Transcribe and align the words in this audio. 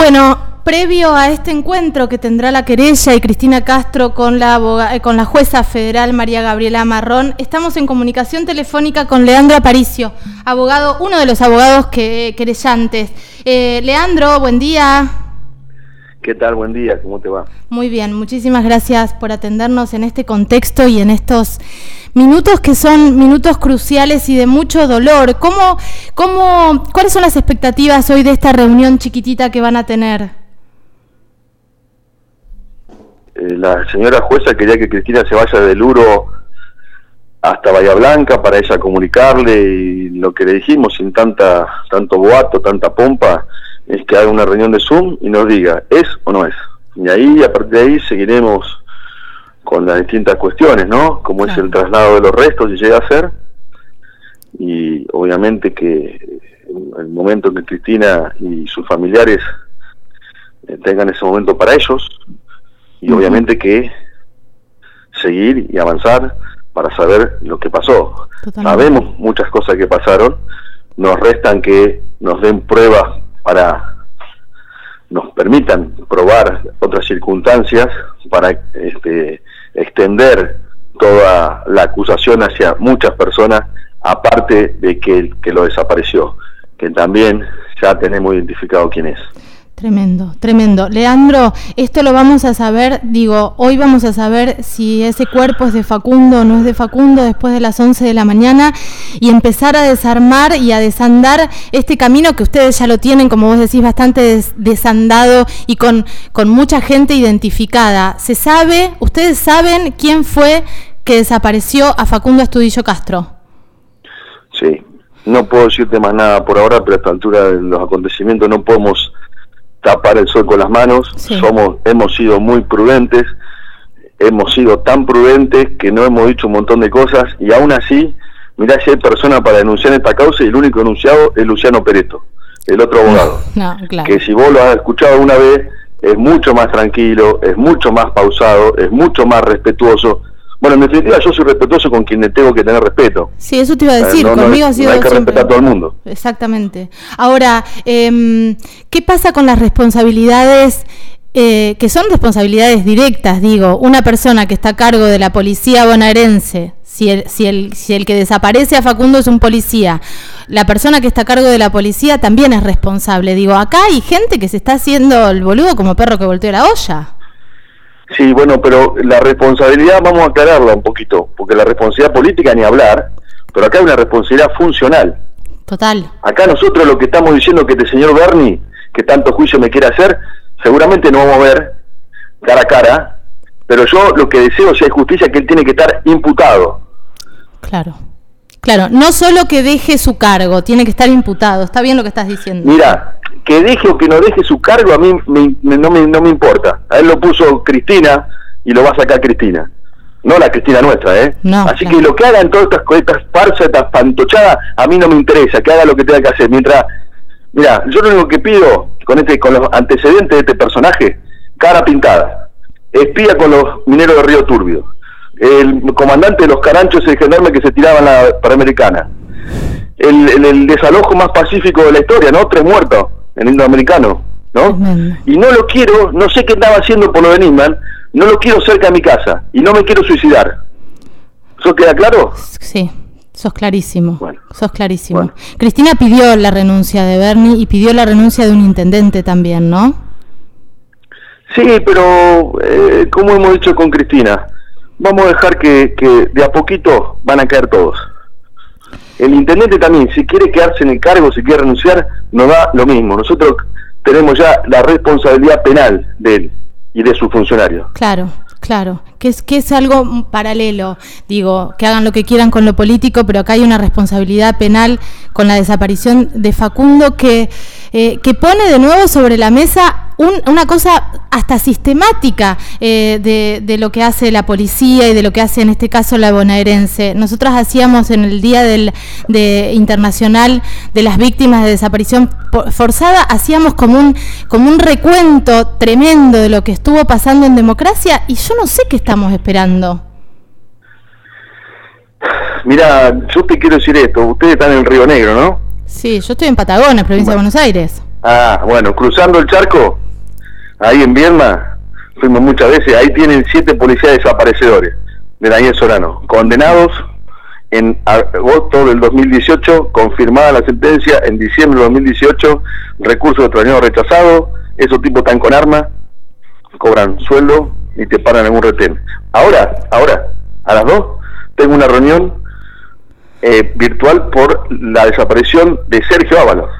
Bueno, 0.00 0.38
previo 0.64 1.14
a 1.14 1.28
este 1.28 1.50
encuentro 1.50 2.08
que 2.08 2.16
tendrá 2.16 2.50
la 2.50 2.64
querella 2.64 3.14
y 3.14 3.20
Cristina 3.20 3.66
Castro 3.66 4.14
con 4.14 4.38
la, 4.38 4.88
eh, 4.94 5.00
con 5.00 5.18
la 5.18 5.26
jueza 5.26 5.62
federal 5.62 6.14
María 6.14 6.40
Gabriela 6.40 6.86
Marrón, 6.86 7.34
estamos 7.36 7.76
en 7.76 7.86
comunicación 7.86 8.46
telefónica 8.46 9.06
con 9.06 9.26
Leandro 9.26 9.58
Aparicio, 9.58 10.12
abogado, 10.46 10.96
uno 11.00 11.18
de 11.18 11.26
los 11.26 11.42
abogados 11.42 11.88
que, 11.88 12.34
querellantes. 12.34 13.10
Eh, 13.44 13.82
Leandro, 13.84 14.40
buen 14.40 14.58
día. 14.58 15.29
¿Qué 16.22 16.34
tal? 16.34 16.54
Buen 16.54 16.74
día, 16.74 17.00
¿cómo 17.00 17.18
te 17.18 17.30
va? 17.30 17.46
Muy 17.70 17.88
bien, 17.88 18.12
muchísimas 18.12 18.62
gracias 18.62 19.14
por 19.14 19.32
atendernos 19.32 19.94
en 19.94 20.04
este 20.04 20.26
contexto 20.26 20.86
y 20.86 21.00
en 21.00 21.08
estos 21.08 21.58
minutos 22.12 22.60
que 22.60 22.74
son 22.74 23.16
minutos 23.16 23.56
cruciales 23.56 24.28
y 24.28 24.36
de 24.36 24.46
mucho 24.46 24.86
dolor. 24.86 25.36
¿Cómo, 25.38 25.78
cómo, 26.14 26.84
¿Cuáles 26.92 27.14
son 27.14 27.22
las 27.22 27.36
expectativas 27.36 28.10
hoy 28.10 28.22
de 28.22 28.32
esta 28.32 28.52
reunión 28.52 28.98
chiquitita 28.98 29.50
que 29.50 29.62
van 29.62 29.76
a 29.76 29.86
tener? 29.86 30.28
Eh, 33.34 33.56
la 33.56 33.90
señora 33.90 34.20
jueza 34.20 34.54
quería 34.54 34.76
que 34.76 34.90
Cristina 34.90 35.24
se 35.26 35.34
vaya 35.34 35.60
del 35.60 35.80
Uro 35.80 36.26
hasta 37.40 37.72
Bahía 37.72 37.94
Blanca 37.94 38.42
para 38.42 38.58
ella 38.58 38.78
comunicarle 38.78 39.58
y 39.58 40.08
lo 40.10 40.34
que 40.34 40.44
le 40.44 40.52
dijimos 40.52 40.94
sin 40.98 41.14
tanta 41.14 41.66
tanto 41.90 42.18
boato, 42.18 42.60
tanta 42.60 42.94
pompa, 42.94 43.46
es 43.90 44.06
que 44.06 44.16
haga 44.16 44.30
una 44.30 44.44
reunión 44.44 44.70
de 44.70 44.78
Zoom 44.80 45.18
y 45.20 45.28
nos 45.28 45.48
diga, 45.48 45.82
¿es 45.90 46.04
o 46.24 46.32
no 46.32 46.46
es? 46.46 46.54
Y 46.94 47.08
ahí, 47.08 47.42
a 47.42 47.52
partir 47.52 47.72
de 47.72 47.80
ahí, 47.80 48.00
seguiremos 48.00 48.82
con 49.64 49.84
las 49.84 49.98
distintas 49.98 50.36
cuestiones, 50.36 50.86
¿no? 50.86 51.22
Como 51.22 51.46
es 51.46 51.56
el 51.58 51.70
traslado 51.70 52.14
de 52.14 52.20
los 52.20 52.32
restos, 52.32 52.70
si 52.70 52.76
llega 52.76 52.98
a 52.98 53.08
ser, 53.08 53.30
y 54.58 55.06
obviamente 55.12 55.72
que 55.72 56.40
el 56.98 57.08
momento 57.08 57.48
en 57.48 57.56
que 57.56 57.64
Cristina 57.64 58.32
y 58.38 58.66
sus 58.68 58.86
familiares 58.86 59.40
eh, 60.68 60.78
tengan 60.84 61.08
ese 61.08 61.24
momento 61.24 61.56
para 61.56 61.74
ellos, 61.74 62.08
y 63.00 63.10
obviamente 63.12 63.58
que 63.58 63.90
seguir 65.20 65.66
y 65.68 65.78
avanzar 65.78 66.36
para 66.72 66.94
saber 66.94 67.38
lo 67.42 67.58
que 67.58 67.70
pasó. 67.70 68.28
Sabemos 68.54 69.18
muchas 69.18 69.50
cosas 69.50 69.76
que 69.76 69.86
pasaron, 69.86 70.36
nos 70.96 71.18
restan 71.18 71.60
que 71.60 72.02
nos 72.20 72.40
den 72.40 72.60
pruebas 72.60 73.19
para 73.42 73.96
nos 75.10 75.32
permitan 75.32 75.92
probar 76.08 76.62
otras 76.78 77.04
circunstancias 77.04 77.88
para 78.30 78.50
este, 78.74 79.42
extender 79.74 80.58
toda 80.98 81.64
la 81.66 81.82
acusación 81.82 82.42
hacia 82.42 82.76
muchas 82.78 83.12
personas, 83.12 83.62
aparte 84.00 84.76
de 84.78 85.00
que 85.00 85.18
el 85.18 85.36
que 85.40 85.52
lo 85.52 85.64
desapareció, 85.64 86.36
que 86.78 86.90
también 86.90 87.44
ya 87.82 87.98
tenemos 87.98 88.34
identificado 88.34 88.88
quién 88.88 89.06
es. 89.06 89.18
Tremendo, 89.80 90.34
tremendo. 90.38 90.90
Leandro, 90.90 91.54
esto 91.74 92.02
lo 92.02 92.12
vamos 92.12 92.44
a 92.44 92.52
saber, 92.52 93.00
digo, 93.02 93.54
hoy 93.56 93.78
vamos 93.78 94.04
a 94.04 94.12
saber 94.12 94.62
si 94.62 95.02
ese 95.02 95.24
cuerpo 95.24 95.64
es 95.64 95.72
de 95.72 95.84
Facundo 95.84 96.42
o 96.42 96.44
no 96.44 96.58
es 96.58 96.64
de 96.64 96.74
Facundo 96.74 97.22
después 97.22 97.54
de 97.54 97.60
las 97.60 97.80
11 97.80 98.04
de 98.04 98.12
la 98.12 98.26
mañana 98.26 98.74
y 99.20 99.30
empezar 99.30 99.76
a 99.76 99.82
desarmar 99.82 100.54
y 100.54 100.72
a 100.72 100.80
desandar 100.80 101.48
este 101.72 101.96
camino 101.96 102.34
que 102.36 102.42
ustedes 102.42 102.78
ya 102.78 102.86
lo 102.86 102.98
tienen, 102.98 103.30
como 103.30 103.46
vos 103.46 103.58
decís, 103.58 103.80
bastante 103.80 104.44
desandado 104.56 105.46
y 105.66 105.76
con, 105.76 106.04
con 106.32 106.50
mucha 106.50 106.82
gente 106.82 107.14
identificada. 107.14 108.18
¿Se 108.18 108.34
sabe, 108.34 108.92
ustedes 109.00 109.38
saben 109.38 109.94
quién 109.96 110.24
fue 110.24 110.62
que 111.04 111.16
desapareció 111.16 111.98
a 111.98 112.04
Facundo 112.04 112.42
Estudillo 112.42 112.84
Castro? 112.84 113.30
Sí, 114.60 114.84
no 115.24 115.48
puedo 115.48 115.64
decirte 115.64 115.98
más 115.98 116.12
nada 116.12 116.44
por 116.44 116.58
ahora, 116.58 116.84
pero 116.84 116.96
a 116.96 116.98
esta 116.98 117.08
altura 117.08 117.44
de 117.44 117.62
los 117.62 117.80
acontecimientos 117.80 118.46
no 118.46 118.62
podemos 118.62 119.10
tapar 119.82 120.18
el 120.18 120.28
sol 120.28 120.46
con 120.46 120.58
las 120.58 120.70
manos, 120.70 121.12
somos, 121.16 121.76
hemos 121.84 122.14
sido 122.14 122.40
muy 122.40 122.60
prudentes, 122.62 123.24
hemos 124.18 124.52
sido 124.52 124.80
tan 124.80 125.06
prudentes 125.06 125.66
que 125.78 125.90
no 125.90 126.04
hemos 126.04 126.26
dicho 126.26 126.46
un 126.46 126.54
montón 126.54 126.80
de 126.80 126.90
cosas 126.90 127.24
y 127.38 127.52
aún 127.52 127.72
así, 127.72 128.14
mirá 128.56 128.78
si 128.84 128.90
hay 128.90 128.96
personas 128.96 129.40
para 129.40 129.58
denunciar 129.58 129.94
esta 129.94 130.14
causa 130.14 130.44
y 130.44 130.48
el 130.48 130.56
único 130.56 130.80
denunciado 130.80 131.32
es 131.34 131.46
Luciano 131.46 131.82
Pereto, 131.82 132.24
el 132.66 132.80
otro 132.80 133.00
abogado, 133.00 133.40
que 134.04 134.20
si 134.20 134.32
vos 134.32 134.52
lo 134.52 134.62
has 134.62 134.76
escuchado 134.76 135.20
una 135.20 135.34
vez, 135.34 135.66
es 136.02 136.16
mucho 136.16 136.54
más 136.54 136.70
tranquilo, 136.70 137.40
es 137.42 137.56
mucho 137.56 137.92
más 137.92 138.06
pausado, 138.12 138.76
es 138.76 138.90
mucho 138.90 139.26
más 139.26 139.42
respetuoso, 139.42 140.22
bueno, 140.60 140.74
en 140.74 140.80
definitiva, 140.82 141.18
yo 141.24 141.32
soy 141.32 141.44
respetuoso 141.46 141.90
con 141.90 142.04
quien 142.04 142.20
le 142.20 142.28
tengo 142.28 142.52
que 142.52 142.62
tener 142.62 142.82
respeto. 142.82 143.30
Sí, 143.38 143.58
eso 143.58 143.76
te 143.76 143.86
iba 143.86 143.94
a 143.94 143.96
decir. 143.96 144.26
Conmigo 144.26 144.66
ha 144.66 144.72
sido. 144.72 144.92
hay 144.92 145.00
que 145.00 145.08
respetar 145.08 145.44
a 145.44 145.48
todo 145.48 145.58
el 145.58 145.64
mundo. 145.64 145.96
Exactamente. 146.04 146.90
Ahora, 147.16 147.64
eh, 147.86 148.56
¿qué 148.90 149.02
pasa 149.02 149.32
con 149.32 149.46
las 149.46 149.58
responsabilidades? 149.58 150.84
Eh, 151.32 151.76
que 151.78 151.88
son 151.88 152.06
responsabilidades 152.10 152.84
directas, 152.84 153.40
digo, 153.40 153.78
una 153.78 154.02
persona 154.02 154.46
que 154.46 154.54
está 154.54 154.70
a 154.70 154.76
cargo 154.76 155.04
de 155.04 155.20
la 155.20 155.30
policía 155.32 155.86
bonaerense, 155.86 156.74
si 156.82 157.08
el, 157.08 157.28
si, 157.28 157.46
el, 157.46 157.72
si 157.74 157.94
el 157.94 158.04
que 158.04 158.16
desaparece 158.16 158.76
a 158.76 158.82
Facundo 158.82 159.18
es 159.18 159.28
un 159.28 159.38
policía, 159.38 160.02
la 160.48 160.66
persona 160.66 161.00
que 161.00 161.06
está 161.06 161.20
a 161.20 161.24
cargo 161.24 161.46
de 161.46 161.58
la 161.58 161.70
policía 161.70 162.18
también 162.18 162.52
es 162.52 162.64
responsable. 162.64 163.36
Digo, 163.36 163.54
acá 163.54 163.78
hay 163.84 164.00
gente 164.00 164.40
que 164.40 164.48
se 164.48 164.56
está 164.56 164.72
haciendo 164.72 165.30
el 165.30 165.44
boludo 165.44 165.76
como 165.76 165.94
perro 165.94 166.18
que 166.18 166.26
volteó 166.26 166.50
la 166.50 166.64
olla. 166.64 167.14
Sí, 168.16 168.32
bueno, 168.32 168.60
pero 168.60 168.94
la 169.02 169.20
responsabilidad 169.20 170.00
vamos 170.02 170.20
a 170.20 170.26
aclararla 170.26 170.74
un 170.74 170.82
poquito, 170.82 171.28
porque 171.36 171.54
la 171.54 171.64
responsabilidad 171.64 172.12
política 172.12 172.54
ni 172.54 172.64
hablar, 172.64 173.10
pero 173.52 173.66
acá 173.66 173.78
hay 173.78 173.84
una 173.84 173.96
responsabilidad 173.96 174.50
funcional. 174.56 175.16
Total. 175.64 176.10
Acá 176.22 176.46
nosotros 176.46 176.86
lo 176.86 176.98
que 176.98 177.04
estamos 177.04 177.32
diciendo 177.34 177.64
que 177.64 177.74
este 177.74 177.88
señor 177.88 178.14
Bernie, 178.14 178.60
que 178.92 179.04
tanto 179.04 179.32
juicio 179.32 179.60
me 179.60 179.70
quiere 179.70 179.86
hacer, 179.86 180.18
seguramente 180.62 181.10
no 181.12 181.18
vamos 181.18 181.36
a 181.36 181.54
ver 181.54 181.72
cara 182.42 182.62
a 182.62 182.64
cara, 182.64 183.20
pero 183.66 183.84
yo 183.86 184.10
lo 184.16 184.28
que 184.28 184.40
deseo, 184.40 184.74
si 184.74 184.84
hay 184.84 184.90
justicia, 184.90 185.28
que 185.28 185.38
él 185.38 185.46
tiene 185.46 185.64
que 185.64 185.70
estar 185.70 186.02
imputado. 186.04 186.80
Claro. 187.60 187.94
Claro, 188.60 188.88
no 188.90 189.12
solo 189.12 189.46
que 189.48 189.62
deje 189.62 189.96
su 189.96 190.18
cargo, 190.18 190.62
tiene 190.62 190.84
que 190.84 190.90
estar 190.90 191.08
imputado. 191.08 191.64
Está 191.64 191.80
bien 191.80 191.96
lo 191.96 192.02
que 192.02 192.08
estás 192.08 192.28
diciendo. 192.28 192.70
Mira, 192.70 193.18
que 193.44 193.62
deje 193.62 193.88
o 193.88 193.98
que 193.98 194.08
no 194.08 194.20
deje 194.20 194.42
su 194.44 194.60
cargo 194.60 194.92
a 194.92 194.98
mí 194.98 195.12
no, 195.62 195.90
me, 195.90 196.06
no 196.06 196.20
me 196.20 196.28
importa. 196.28 196.80
A 196.88 196.98
él 196.98 197.08
lo 197.08 197.18
puso 197.20 197.62
Cristina 197.64 198.28
y 198.64 198.72
lo 198.72 198.82
va 198.82 198.90
a 198.90 198.96
sacar 198.96 199.20
Cristina. 199.20 199.70
No 200.22 200.38
la 200.38 200.50
Cristina 200.50 200.82
nuestra, 200.82 201.18
¿eh? 201.22 201.34
Así 201.66 201.86
que 201.86 202.00
lo 202.00 202.14
que 202.14 202.26
hagan 202.26 202.50
todas 202.50 202.68
estas, 202.70 202.82
estas 202.98 203.22
farsas, 203.32 203.60
estas 203.62 203.84
pantochadas, 203.84 204.58
a 204.76 204.86
mí 204.86 204.98
no 204.98 205.08
me 205.08 205.14
interesa, 205.14 205.62
que 205.62 205.72
haga 205.72 205.86
lo 205.86 205.96
que 205.96 206.04
tenga 206.04 206.20
que 206.20 206.28
hacer. 206.28 206.50
Mientras, 206.50 206.84
mira, 207.52 207.82
yo 207.88 208.02
lo 208.02 208.10
único 208.10 208.28
que 208.28 208.38
pido 208.38 208.90
con 209.06 209.18
este 209.18 209.38
con 209.38 209.54
los 209.54 209.66
antecedentes 209.72 210.28
de 210.28 210.38
este 210.38 210.54
personaje, 210.54 211.18
cara 211.56 211.82
pintada, 211.84 212.50
espía 212.92 213.34
con 213.36 213.50
los 213.50 213.64
mineros 213.86 214.16
de 214.16 214.22
Río 214.24 214.44
Turbio, 214.44 214.84
el 215.38 215.82
comandante 215.94 216.44
de 216.44 216.48
los 216.48 216.60
caranchos 216.60 217.02
el 217.06 217.16
gendarme 217.16 217.50
que 217.50 217.62
se 217.62 217.72
tiraban 217.72 218.04
la 218.04 218.38
Panamericana, 218.42 219.08
el, 219.96 220.44
el 220.44 220.66
desalojo 220.66 221.14
más 221.14 221.30
pacífico 221.30 221.82
de 221.82 221.92
la 221.92 222.00
historia, 222.00 222.30
¿no? 222.30 222.46
Tres 222.46 222.62
muertos 222.62 223.06
el 223.40 223.48
indoamericano, 223.48 224.22
¿no? 224.52 224.78
Y 225.26 225.36
no 225.36 225.50
lo 225.50 225.66
quiero, 225.66 226.12
no 226.12 226.28
sé 226.28 226.44
qué 226.44 226.52
estaba 226.52 226.76
haciendo 226.76 227.10
por 227.12 227.22
lo 227.22 227.30
de 227.30 227.38
Nisman, 227.38 227.76
no 228.12 228.26
lo 228.26 228.38
quiero 228.38 228.60
cerca 228.60 228.88
de 228.88 228.92
mi 228.92 229.00
casa 229.00 229.44
y 229.52 229.60
no 229.60 229.72
me 229.72 229.84
quiero 229.84 230.04
suicidar. 230.04 230.64
¿Eso 231.58 231.74
queda 231.74 231.94
claro? 231.94 232.32
Sí, 232.60 232.90
sos 233.32 233.52
clarísimo. 233.52 234.16
Bueno, 234.20 234.40
sos 234.52 234.70
clarísimo. 234.72 235.32
Cristina 235.58 235.92
pidió 235.98 236.36
la 236.36 236.50
renuncia 236.50 237.04
de 237.04 237.18
Bernie 237.18 237.56
y 237.56 237.66
pidió 237.66 237.92
la 237.92 238.04
renuncia 238.04 238.46
de 238.46 238.52
un 238.52 238.60
intendente 238.60 239.22
también, 239.22 239.70
¿no? 239.70 239.94
Sí, 241.54 241.64
pero 241.84 242.52
eh, 242.62 243.08
como 243.10 243.32
hemos 243.32 243.54
dicho 243.54 243.74
con 243.74 243.90
Cristina, 243.90 244.46
vamos 244.98 245.24
a 245.24 245.28
dejar 245.28 245.58
que, 245.58 245.94
que 245.96 246.30
de 246.32 246.44
a 246.44 246.52
poquito 246.52 247.18
van 247.24 247.40
a 247.40 247.46
caer 247.46 247.66
todos. 247.66 247.96
El 249.20 249.34
intendente 249.34 249.78
también, 249.78 250.08
si 250.14 250.24
quiere 250.24 250.50
quedarse 250.50 250.82
en 250.82 250.90
el 250.90 250.98
cargo, 250.98 251.30
si 251.30 251.42
quiere 251.42 251.60
renunciar, 251.60 252.06
nos 252.32 252.48
da 252.48 252.70
lo 252.72 252.86
mismo. 252.86 253.18
Nosotros 253.18 253.52
tenemos 254.02 254.38
ya 254.38 254.62
la 254.66 254.80
responsabilidad 254.82 255.62
penal 255.62 256.14
de 256.18 256.34
él 256.36 256.50
y 256.94 257.02
de 257.02 257.14
sus 257.14 257.30
funcionarios. 257.30 257.86
Claro, 257.92 258.30
claro, 258.60 259.02
que 259.18 259.28
es 259.28 259.42
que 259.42 259.58
es 259.58 259.72
algo 259.72 260.30
paralelo, 260.30 260.96
digo, 261.28 261.74
que 261.76 261.86
hagan 261.86 262.02
lo 262.02 262.12
que 262.12 262.24
quieran 262.24 262.50
con 262.50 262.64
lo 262.64 262.74
político, 262.74 263.26
pero 263.26 263.40
acá 263.40 263.52
hay 263.52 263.60
una 263.60 263.76
responsabilidad 263.76 264.56
penal 264.56 264.98
con 265.34 265.48
la 265.48 265.56
desaparición 265.56 266.30
de 266.34 266.54
Facundo 266.54 267.18
que, 267.18 267.50
eh, 267.92 268.20
que 268.22 268.32
pone 268.32 268.70
de 268.70 268.78
nuevo 268.78 269.06
sobre 269.06 269.36
la 269.36 269.50
mesa 269.50 270.09
una 270.20 270.66
cosa 270.66 271.12
hasta 271.30 271.58
sistemática 271.58 272.58
eh, 272.80 273.18
de, 273.22 273.60
de, 273.62 273.78
lo 273.78 273.90
que 273.90 274.02
hace 274.02 274.30
la 274.30 274.44
policía 274.44 275.08
y 275.08 275.14
de 275.14 275.22
lo 275.22 275.32
que 275.32 275.40
hace 275.40 275.62
en 275.62 275.70
este 275.70 275.88
caso 275.88 276.18
la 276.18 276.32
bonaerense. 276.32 277.14
Nosotras 277.14 277.54
hacíamos 277.54 278.10
en 278.10 278.24
el 278.24 278.40
Día 278.40 278.62
del, 278.62 278.92
de 279.28 279.72
Internacional 279.74 280.62
de 280.92 281.02
las 281.02 281.16
Víctimas 281.16 281.64
de 281.64 281.70
Desaparición 281.70 282.30
Forzada, 282.70 283.22
hacíamos 283.22 283.74
como 283.74 283.98
un, 283.98 284.16
como 284.48 284.68
un 284.70 284.78
recuento 284.78 285.68
tremendo 285.78 286.38
de 286.38 286.48
lo 286.48 286.62
que 286.64 286.72
estuvo 286.72 287.04
pasando 287.04 287.46
en 287.46 287.56
democracia 287.56 288.22
y 288.26 288.34
yo 288.34 288.54
no 288.56 288.66
sé 288.66 288.82
qué 288.90 288.96
estamos 288.96 289.32
esperando. 289.32 290.02
Mira, 292.64 293.18
yo 293.34 293.44
te 293.44 293.58
quiero 293.58 293.76
decir 293.76 293.96
esto, 293.96 294.26
ustedes 294.26 294.52
están 294.54 294.72
en 294.72 294.84
Río 294.84 295.06
Negro, 295.06 295.34
¿no? 295.34 295.60
Sí, 295.86 296.20
yo 296.20 296.34
estoy 296.34 296.48
en 296.48 296.56
Patagones, 296.56 297.04
provincia 297.04 297.32
de 297.32 297.36
Buenos 297.36 297.56
Aires. 297.56 298.02
Ah, 298.22 298.62
bueno, 298.66 298.94
cruzando 298.94 299.38
el 299.38 299.46
charco, 299.46 299.98
ahí 300.80 301.02
en 301.02 301.14
Vierma, 301.14 301.78
fuimos 302.18 302.40
muchas 302.40 302.70
veces, 302.70 302.94
ahí 302.96 303.12
tienen 303.14 303.44
siete 303.50 303.74
policías 303.74 304.16
desaparecedores 304.16 304.94
de 305.38 305.48
Daniel 305.48 305.74
Solano, 305.74 306.22
condenados 306.26 306.90
en 307.70 308.00
agosto 308.04 308.86
del 308.86 308.98
2018, 308.98 309.92
confirmada 309.92 310.52
la 310.52 310.66
sentencia 310.66 311.20
en 311.24 311.38
diciembre 311.38 311.80
del 311.80 311.92
2018, 311.92 312.62
recurso 313.00 313.42
de 313.42 313.46
extrañado 313.46 313.80
rechazado, 313.80 314.50
esos 314.76 315.00
tipos 315.00 315.20
están 315.20 315.38
con 315.38 315.54
armas, 315.54 315.84
cobran 316.78 317.18
sueldo 317.20 317.70
y 317.96 318.06
te 318.06 318.18
paran 318.18 318.46
en 318.46 318.54
un 318.54 318.62
retén. 318.62 319.00
Ahora, 319.32 319.74
ahora, 319.90 320.26
a 320.64 320.74
las 320.74 320.84
dos, 320.84 321.20
tengo 321.54 321.74
una 321.74 321.86
reunión 321.86 322.34
eh, 323.42 323.72
virtual 323.76 324.30
por 324.30 324.66
la 324.70 325.06
desaparición 325.06 325.78
de 325.88 326.02
Sergio 326.08 326.40
Ábalos. 326.40 326.70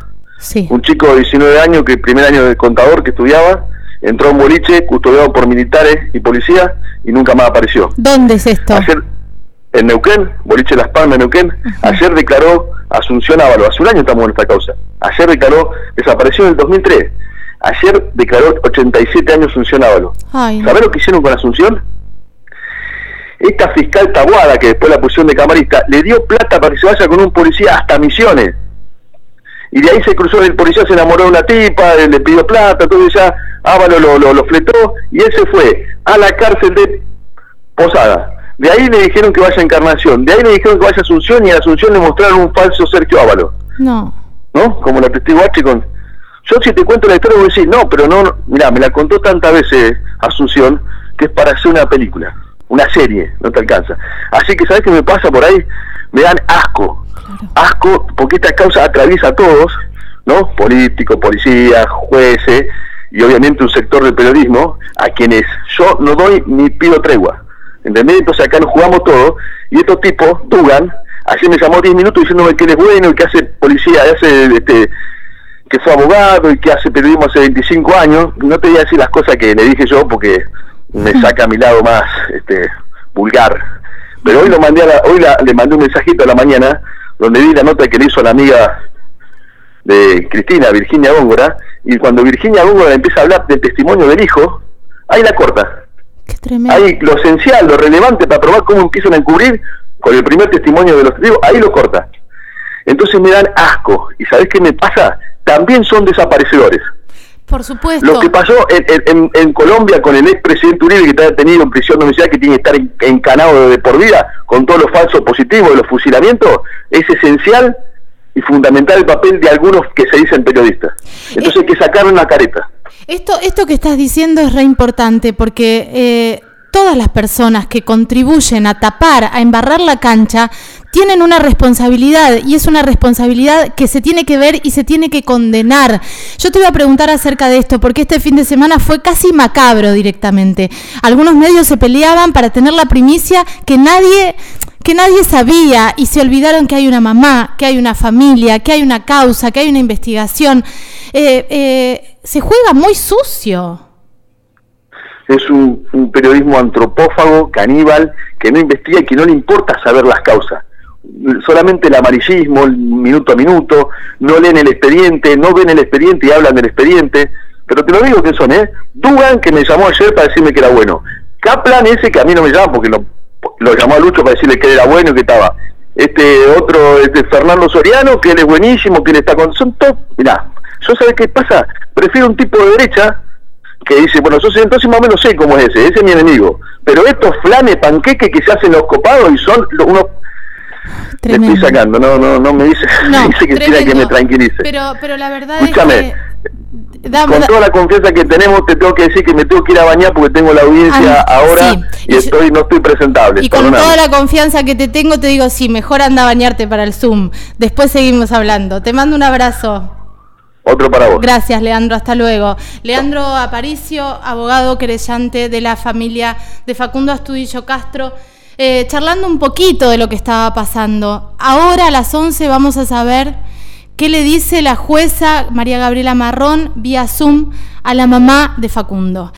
Un 0.71 0.81
chico 0.81 1.07
de 1.09 1.17
19 1.17 1.61
años, 1.61 1.85
que 1.85 1.93
el 1.93 2.01
primer 2.01 2.25
año 2.25 2.45
de 2.45 2.57
contador 2.57 3.03
que 3.03 3.11
estudiaba, 3.11 3.67
entró 4.03 4.29
a 4.29 4.33
un 4.33 4.39
boliche 4.39 4.87
custodiado 4.87 5.33
por 5.33 5.47
militares 5.47 5.97
y 6.13 6.21
policías 6.21 6.71
y 7.05 7.13
nunca 7.13 7.35
más 7.35 7.49
apareció. 7.49 7.91
¿Dónde 7.97 8.35
es 8.35 8.47
esto? 8.47 8.75
Ayer, 8.75 9.03
en 9.73 9.87
Neuquén, 9.87 10.31
boliche 10.45 10.75
Las 10.77 10.89
Palmas, 10.89 11.17
en 11.17 11.21
Neuquén, 11.21 11.53
ayer 11.83 12.15
declaró 12.15 12.71
Asunción 12.89 13.41
Ábalos, 13.41 13.69
hace 13.69 13.83
un 13.83 13.89
año 13.89 14.01
estamos 14.01 14.25
en 14.25 14.31
esta 14.31 14.47
causa, 14.47 14.73
ayer 15.01 15.29
declaró, 15.29 15.71
desapareció 15.97 16.45
en 16.45 16.51
el 16.51 16.57
2003, 16.57 17.13
ayer 17.61 18.11
declaró 18.15 18.55
87 18.65 19.33
años 19.33 19.49
Asunción 19.49 19.85
Ábalos. 19.85 20.17
¿Sabés 20.33 20.81
lo 20.81 20.91
que 20.91 20.99
hicieron 20.99 21.23
con 21.23 21.33
Asunción? 21.33 21.83
Esta 23.39 23.71
fiscal 23.71 24.13
tabuada, 24.13 24.59
que 24.59 24.69
después 24.69 24.91
la 24.91 25.01
pusieron 25.01 25.27
de 25.29 25.35
camarista, 25.35 25.83
le 25.89 26.03
dio 26.03 26.25
plata 26.27 26.61
para 26.61 26.75
que 26.75 26.81
se 26.81 26.87
vaya 26.87 27.09
con 27.09 27.21
un 27.21 27.33
policía 27.33 27.77
hasta 27.77 27.99
Misiones 27.99 28.55
y 29.73 29.81
de 29.81 29.91
ahí 29.91 30.03
se 30.03 30.15
cruzó, 30.15 30.43
el 30.43 30.55
policía 30.57 30.83
se 30.87 30.95
enamoró 30.95 31.25
de 31.25 31.31
una 31.31 31.43
tipa, 31.43 31.95
le 31.95 32.21
pidió 32.21 32.47
plata, 32.47 32.85
entonces 32.85 33.15
ya 33.15 33.35
Ávalo 33.63 33.99
lo, 33.99 34.19
lo, 34.19 34.45
fletó 34.45 34.95
y 35.11 35.23
él 35.23 35.33
se 35.37 35.47
fue 35.47 35.87
a 36.05 36.19
la 36.19 36.31
cárcel 36.33 36.75
de 36.75 37.03
Posada. 37.75 38.37
De 38.59 38.71
ahí 38.71 38.89
le 38.89 39.03
dijeron 39.03 39.33
que 39.33 39.41
vaya 39.41 39.57
a 39.59 39.63
Encarnación, 39.63 40.25
de 40.25 40.33
ahí 40.33 40.43
le 40.43 40.51
dijeron 40.51 40.79
que 40.79 40.85
vaya 40.87 40.99
a 40.99 41.01
Asunción 41.01 41.47
y 41.47 41.51
a 41.51 41.59
Asunción 41.59 41.93
le 41.93 41.99
mostraron 41.99 42.41
un 42.41 42.55
falso 42.55 42.87
Sergio 42.87 43.21
Ávalo. 43.21 43.55
No. 43.79 44.15
¿No? 44.53 44.81
Como 44.81 45.01
la 45.01 45.09
testigo 45.09 45.41
H 45.41 45.63
con... 45.63 45.85
Yo 46.45 46.57
si 46.63 46.73
te 46.73 46.85
cuento 46.85 47.09
la 47.09 47.15
historia 47.15 47.39
voy 47.39 47.47
a 47.47 47.55
decir, 47.55 47.69
no, 47.69 47.89
pero 47.89 48.09
no, 48.09 48.37
mira, 48.47 48.71
me 48.71 48.81
la 48.81 48.91
contó 48.91 49.21
tantas 49.21 49.53
veces 49.53 49.95
Asunción 50.19 50.83
que 51.17 51.27
es 51.27 51.31
para 51.33 51.53
hacer 51.53 51.71
una 51.71 51.87
película, 51.87 52.35
una 52.69 52.91
serie, 52.93 53.33
no 53.41 53.51
te 53.51 53.61
alcanza. 53.61 53.97
Así 54.33 54.57
que, 54.57 54.67
¿sabes 54.67 54.83
qué 54.83 54.91
me 54.91 55.03
pasa 55.03 55.31
por 55.31 55.45
ahí? 55.45 55.65
Me 56.13 56.23
dan 56.23 56.37
asco 56.49 57.05
asco 57.55 58.07
porque 58.17 58.37
esta 58.37 58.53
causa 58.53 58.85
atraviesa 58.85 59.29
a 59.29 59.35
todos, 59.35 59.73
¿no? 60.27 60.55
Políticos, 60.55 61.17
policías, 61.21 61.87
jueces 61.89 62.67
y 63.11 63.23
obviamente 63.23 63.63
un 63.63 63.71
sector 63.71 64.05
del 64.05 64.15
periodismo 64.15 64.79
a 64.99 65.09
quienes 65.11 65.43
yo 65.79 65.99
no 66.01 66.15
doy 66.15 66.43
ni 66.47 66.71
pido 66.71 67.01
tregua. 67.01 67.43
¿Entendés? 67.83 68.19
Entonces 68.19 68.47
acá 68.47 68.59
nos 68.59 68.71
jugamos 68.71 69.03
todos 69.05 69.35
y 69.71 69.79
estos 69.79 70.01
tipos, 70.01 70.49
Dugan, 70.49 70.93
así 71.25 71.49
me 71.49 71.57
llamó 71.59 71.81
10 71.81 71.95
minutos 71.95 72.23
diciéndome 72.23 72.55
que 72.55 72.65
él 72.65 72.71
es 72.71 72.77
bueno 72.77 73.11
y 73.11 73.15
que 73.15 73.25
hace 73.25 73.43
policía, 73.45 74.03
hace 74.15 74.47
este 74.47 74.91
que 75.69 75.79
fue 75.79 75.93
abogado 75.93 76.51
y 76.51 76.59
que 76.59 76.73
hace 76.73 76.91
periodismo 76.91 77.27
hace 77.27 77.39
25 77.41 77.97
años. 77.97 78.27
No 78.39 78.59
te 78.59 78.69
voy 78.69 78.79
a 78.79 78.83
decir 78.83 78.99
las 78.99 79.09
cosas 79.09 79.37
que 79.37 79.55
le 79.55 79.65
dije 79.65 79.85
yo 79.87 80.07
porque 80.07 80.45
me 80.93 81.13
saca 81.21 81.45
a 81.45 81.49
mi 81.49 81.57
lado 81.57 81.83
más 81.83 82.03
este 82.35 82.69
vulgar. 83.15 83.57
Pero 84.25 84.41
hoy 84.41 84.49
lo 84.49 84.59
mandé 84.59 84.83
hoy 85.05 85.25
le 85.45 85.55
mandé 85.55 85.77
un 85.77 85.83
mensajito 85.83 86.25
a 86.25 86.27
la 86.27 86.35
mañana 86.35 86.83
donde 87.19 87.41
vi 87.41 87.55
la 87.55 87.63
nota 87.63 87.87
que 87.87 87.99
le 87.99 88.07
hizo 88.07 88.21
la 88.21 88.31
amiga 88.31 88.81
de 89.85 90.29
Cristina, 90.31 90.71
Virginia 90.71 91.13
Góngora, 91.13 91.57
y 91.85 91.97
cuando 91.99 92.23
Virginia 92.23 92.65
Góngora 92.65 92.95
empieza 92.95 93.21
a 93.21 93.23
hablar 93.25 93.47
del 93.47 93.61
testimonio 93.61 94.07
del 94.07 94.23
hijo, 94.23 94.63
ahí 95.09 95.23
la 95.23 95.33
corta. 95.33 95.85
Ahí 96.71 96.99
lo 97.01 97.17
esencial, 97.17 97.67
lo 97.67 97.77
relevante 97.77 98.27
para 98.27 98.41
probar 98.41 98.65
cómo 98.65 98.83
empiezan 98.83 99.15
a 99.15 99.17
encubrir 99.17 99.61
con 99.99 100.15
el 100.15 100.25
primer 100.25 100.49
testimonio 100.51 100.97
de 100.97 101.05
los 101.05 101.15
testigos, 101.15 101.39
ahí 101.43 101.59
lo 101.59 101.71
corta. 101.73 102.09
Entonces 102.87 103.21
me 103.21 103.31
dan 103.31 103.47
asco. 103.57 104.09
¿Y 104.19 104.25
sabes 104.25 104.47
qué 104.49 104.61
me 104.61 104.73
pasa? 104.73 105.19
También 105.45 105.85
son 105.85 106.05
desaparecedores. 106.05 106.81
Por 107.45 107.65
supuesto. 107.65 108.07
Lo 108.07 108.21
que 108.21 108.31
pasó 108.31 108.55
en, 108.69 109.53
Colombia 109.53 110.01
con 110.01 110.15
el 110.15 110.27
expresidente 110.29 110.85
Uribe, 110.85 111.03
que 111.03 111.11
está 111.11 111.25
detenido 111.25 111.65
en 111.65 111.71
prisión 111.71 111.99
domiciliaria, 111.99 112.31
que 112.31 112.39
tiene 112.39 112.59
que 112.59 112.71
estar 112.71 113.09
encanado 113.09 113.69
de 113.69 113.79
por 113.79 113.99
vida, 113.99 114.25
con 114.47 114.65
todos 114.65 114.83
los 114.83 114.93
falsos 114.93 115.21
positivos 115.23 115.71
de 115.71 115.77
los 115.77 115.87
fusilamientos, 115.89 116.61
es 116.91 117.09
esencial 117.11 117.77
y 118.35 118.41
fundamental 118.43 118.99
el 118.99 119.07
papel 119.07 119.41
de 119.41 119.49
algunos 119.49 119.83
que 119.95 120.05
se 120.11 120.19
dicen 120.19 120.45
periodistas. 120.45 120.93
Entonces 121.31 121.63
hay 121.63 121.67
que 121.67 121.77
sacarle 121.77 122.13
una 122.13 122.27
careta. 122.27 122.71
Esto, 123.07 123.33
esto 123.41 123.67
que 123.67 123.75
estás 123.75 123.97
diciendo 123.97 124.41
es 124.41 124.53
re 124.53 124.63
importante 124.63 125.33
porque 125.33 125.91
eh, 125.93 126.41
todas 126.71 126.97
las 126.97 127.09
personas 127.09 127.67
que 127.67 127.83
contribuyen 127.83 128.67
a 128.67 128.79
tapar, 128.79 129.31
a 129.33 129.41
embarrar 129.41 129.81
la 129.81 129.99
cancha, 129.99 130.51
tienen 130.93 131.23
una 131.23 131.39
responsabilidad 131.39 132.39
y 132.45 132.55
es 132.55 132.67
una 132.67 132.83
responsabilidad 132.83 133.75
que 133.75 133.87
se 133.87 134.01
tiene 134.01 134.25
que 134.25 134.39
ver 134.39 134.61
y 134.63 134.71
se 134.71 134.85
tiene 134.85 135.09
que 135.09 135.23
condenar. 135.23 136.01
Yo 136.39 136.51
te 136.51 136.59
voy 136.59 136.67
a 136.67 136.73
preguntar 136.73 137.11
acerca 137.11 137.49
de 137.49 137.59
esto 137.59 137.81
porque 137.81 138.03
este 138.03 138.21
fin 138.21 138.37
de 138.37 138.45
semana 138.45 138.79
fue 138.79 139.01
casi 139.01 139.33
macabro 139.33 139.93
directamente. 139.93 140.71
Algunos 141.03 141.35
medios 141.35 141.67
se 141.67 141.77
peleaban 141.77 142.33
para 142.33 142.51
tener 142.51 142.73
la 142.73 142.87
primicia 142.87 143.45
que 143.65 143.79
nadie 143.79 144.35
que 144.83 144.95
nadie 144.95 145.25
sabía 145.25 145.95
y 145.97 146.07
se 146.07 146.21
olvidaron 146.21 146.67
que 146.67 146.75
hay 146.75 146.89
una 146.89 147.01
mamá, 147.01 147.55
que 147.59 147.67
hay 147.67 147.79
una 147.79 147.95
familia, 147.95 148.59
que 148.61 148.73
hay 148.73 148.83
una 148.83 149.05
causa, 149.05 149.51
que 149.51 149.61
hay 149.61 149.69
una 149.69 149.79
investigación. 149.79 150.65
Eh, 151.13 151.47
eh, 151.51 152.17
se 152.23 152.41
juega 152.41 152.73
muy 152.73 152.95
sucio 152.95 153.91
es 155.35 155.49
un, 155.49 156.11
periodismo 156.13 156.59
antropófago, 156.59 157.51
caníbal, 157.51 158.13
que 158.39 158.51
no 158.51 158.59
investiga 158.59 159.01
y 159.01 159.05
que 159.05 159.15
no 159.15 159.25
le 159.25 159.33
importa 159.33 159.81
saber 159.83 160.05
las 160.05 160.21
causas. 160.23 160.65
Solamente 161.47 161.89
el 161.89 161.95
amarillismo, 161.95 162.65
el 162.65 162.77
minuto 162.77 163.33
a 163.33 163.37
minuto, 163.37 163.91
no 164.19 164.41
leen 164.41 164.57
el 164.57 164.69
expediente, 164.69 165.37
no 165.37 165.55
ven 165.55 165.71
el 165.71 165.79
expediente 165.79 166.27
y 166.27 166.31
hablan 166.33 166.55
del 166.55 166.67
expediente. 166.67 167.31
Pero 167.65 167.85
te 167.85 167.93
lo 167.93 168.03
digo 168.03 168.23
que 168.23 168.35
son, 168.35 168.51
¿eh? 168.51 168.71
Dugan, 168.93 169.41
que 169.41 169.53
me 169.53 169.63
llamó 169.63 169.87
ayer 169.87 170.13
para 170.15 170.27
decirme 170.27 170.53
que 170.53 170.61
era 170.61 170.71
bueno. 170.71 171.03
Kaplan, 171.39 171.87
ese 171.87 172.11
que 172.11 172.21
a 172.21 172.25
mí 172.25 172.35
no 172.35 172.43
me 172.43 172.51
llama 172.51 172.73
porque 172.73 172.89
lo, 172.89 173.05
lo 173.59 173.75
llamó 173.75 173.95
a 173.95 173.99
Lucho 173.99 174.23
para 174.23 174.35
decirle 174.35 174.59
que 174.59 174.73
era 174.73 174.87
bueno 174.87 175.11
y 175.11 175.15
que 175.15 175.21
estaba. 175.21 175.55
Este 175.95 176.47
otro, 176.57 176.99
este 176.99 177.25
Fernando 177.25 177.69
Soriano, 177.69 178.21
que 178.21 178.33
él 178.33 178.39
es 178.39 178.45
buenísimo, 178.45 179.03
que 179.03 179.11
él 179.11 179.19
está 179.19 179.35
con. 179.35 179.53
Son 179.53 179.73
todos. 179.75 179.97
Mirá, 180.17 180.47
yo 180.81 180.95
sabes 180.95 181.15
qué 181.15 181.29
pasa. 181.29 181.67
Prefiero 181.95 182.29
un 182.29 182.37
tipo 182.37 182.59
de 182.59 182.71
derecha 182.71 183.23
que 183.85 183.97
dice, 183.97 184.21
bueno, 184.21 184.39
yo 184.39 184.49
entonces 184.63 184.89
más 184.89 184.99
o 184.99 185.03
menos 185.03 185.21
sé 185.21 185.35
cómo 185.35 185.57
es 185.57 185.69
ese, 185.69 185.87
ese 185.87 185.95
es 185.97 186.03
mi 186.03 186.13
enemigo. 186.13 186.61
Pero 186.85 187.07
estos 187.07 187.35
flanes 187.43 187.77
panqueques 187.77 188.29
que 188.31 188.45
se 188.45 188.53
hacen 188.53 188.73
los 188.73 188.85
copados 188.85 189.31
y 189.33 189.39
son 189.39 189.67
unos 189.87 190.05
Tremendo. 191.21 191.55
estoy 191.55 191.71
sacando, 191.71 191.99
no, 191.99 192.19
no, 192.19 192.39
no 192.39 192.53
me 192.55 192.65
dice, 192.65 192.87
me 193.11 193.29
dice 193.29 193.47
que 193.47 193.85
que 193.85 193.95
me 193.95 194.07
tranquilice. 194.07 194.57
Pero, 194.63 194.95
pero 195.01 195.17
la 195.17 195.31
verdad 195.31 195.63
es 195.63 195.71
que 195.71 196.15
con 197.03 197.47
toda 197.47 197.61
la 197.61 197.71
confianza 197.71 198.13
que 198.13 198.25
tenemos, 198.25 198.67
te 198.67 198.77
tengo 198.77 198.95
que 198.95 199.09
decir 199.09 199.25
que 199.25 199.33
me 199.33 199.45
tengo 199.45 199.65
que 199.65 199.73
ir 199.73 199.79
a 199.79 199.85
bañar 199.85 200.13
porque 200.13 200.31
tengo 200.31 200.53
la 200.53 200.63
audiencia 200.63 201.23
ahora 201.23 201.75
y, 202.07 202.15
estoy 202.15 202.51
no 202.51 202.61
estoy 202.61 202.81
presentable. 202.81 203.43
Y 203.43 203.49
con 203.49 203.71
toda 203.71 203.97
la 203.97 204.11
confianza 204.11 204.65
que 204.65 204.75
te 204.75 204.89
tengo, 204.89 205.19
te 205.19 205.29
digo, 205.29 205.49
sí, 205.49 205.69
mejor 205.69 206.03
anda 206.03 206.23
a 206.23 206.27
bañarte 206.27 206.69
para 206.69 206.85
el 206.85 206.93
Zoom. 206.93 207.31
Después 207.59 207.91
seguimos 207.91 208.33
hablando. 208.33 208.83
Te 208.83 208.93
mando 208.93 209.17
un 209.17 209.23
abrazo. 209.23 209.91
Otro 210.63 210.91
para 210.91 211.09
vos. 211.09 211.21
Gracias, 211.21 211.63
Leandro. 211.63 211.97
Hasta 211.97 212.15
luego. 212.15 212.57
Leandro 212.83 213.25
Aparicio, 213.25 214.05
abogado 214.05 214.77
querellante 214.77 215.49
de 215.49 215.61
la 215.63 215.77
familia 215.77 216.37
de 216.67 216.75
Facundo 216.75 217.13
Astudillo 217.13 217.65
Castro. 217.65 218.13
Eh, 218.59 218.87
charlando 218.89 219.27
un 219.27 219.39
poquito 219.39 219.89
de 219.89 219.97
lo 219.97 220.11
que 220.11 220.17
estaba 220.17 220.53
pasando. 220.53 221.35
Ahora 221.39 221.87
a 221.87 221.91
las 221.91 222.13
11 222.15 222.47
vamos 222.47 222.77
a 222.77 222.85
saber 222.85 223.35
qué 224.01 224.09
le 224.09 224.23
dice 224.23 224.63
la 224.63 224.77
jueza 224.77 225.49
María 225.51 225.79
Gabriela 225.79 226.15
Marrón 226.15 226.73
vía 226.75 227.07
Zoom 227.07 227.51
a 227.83 227.93
la 227.93 228.07
mamá 228.07 228.55
de 228.57 228.71
Facundo. 228.71 229.29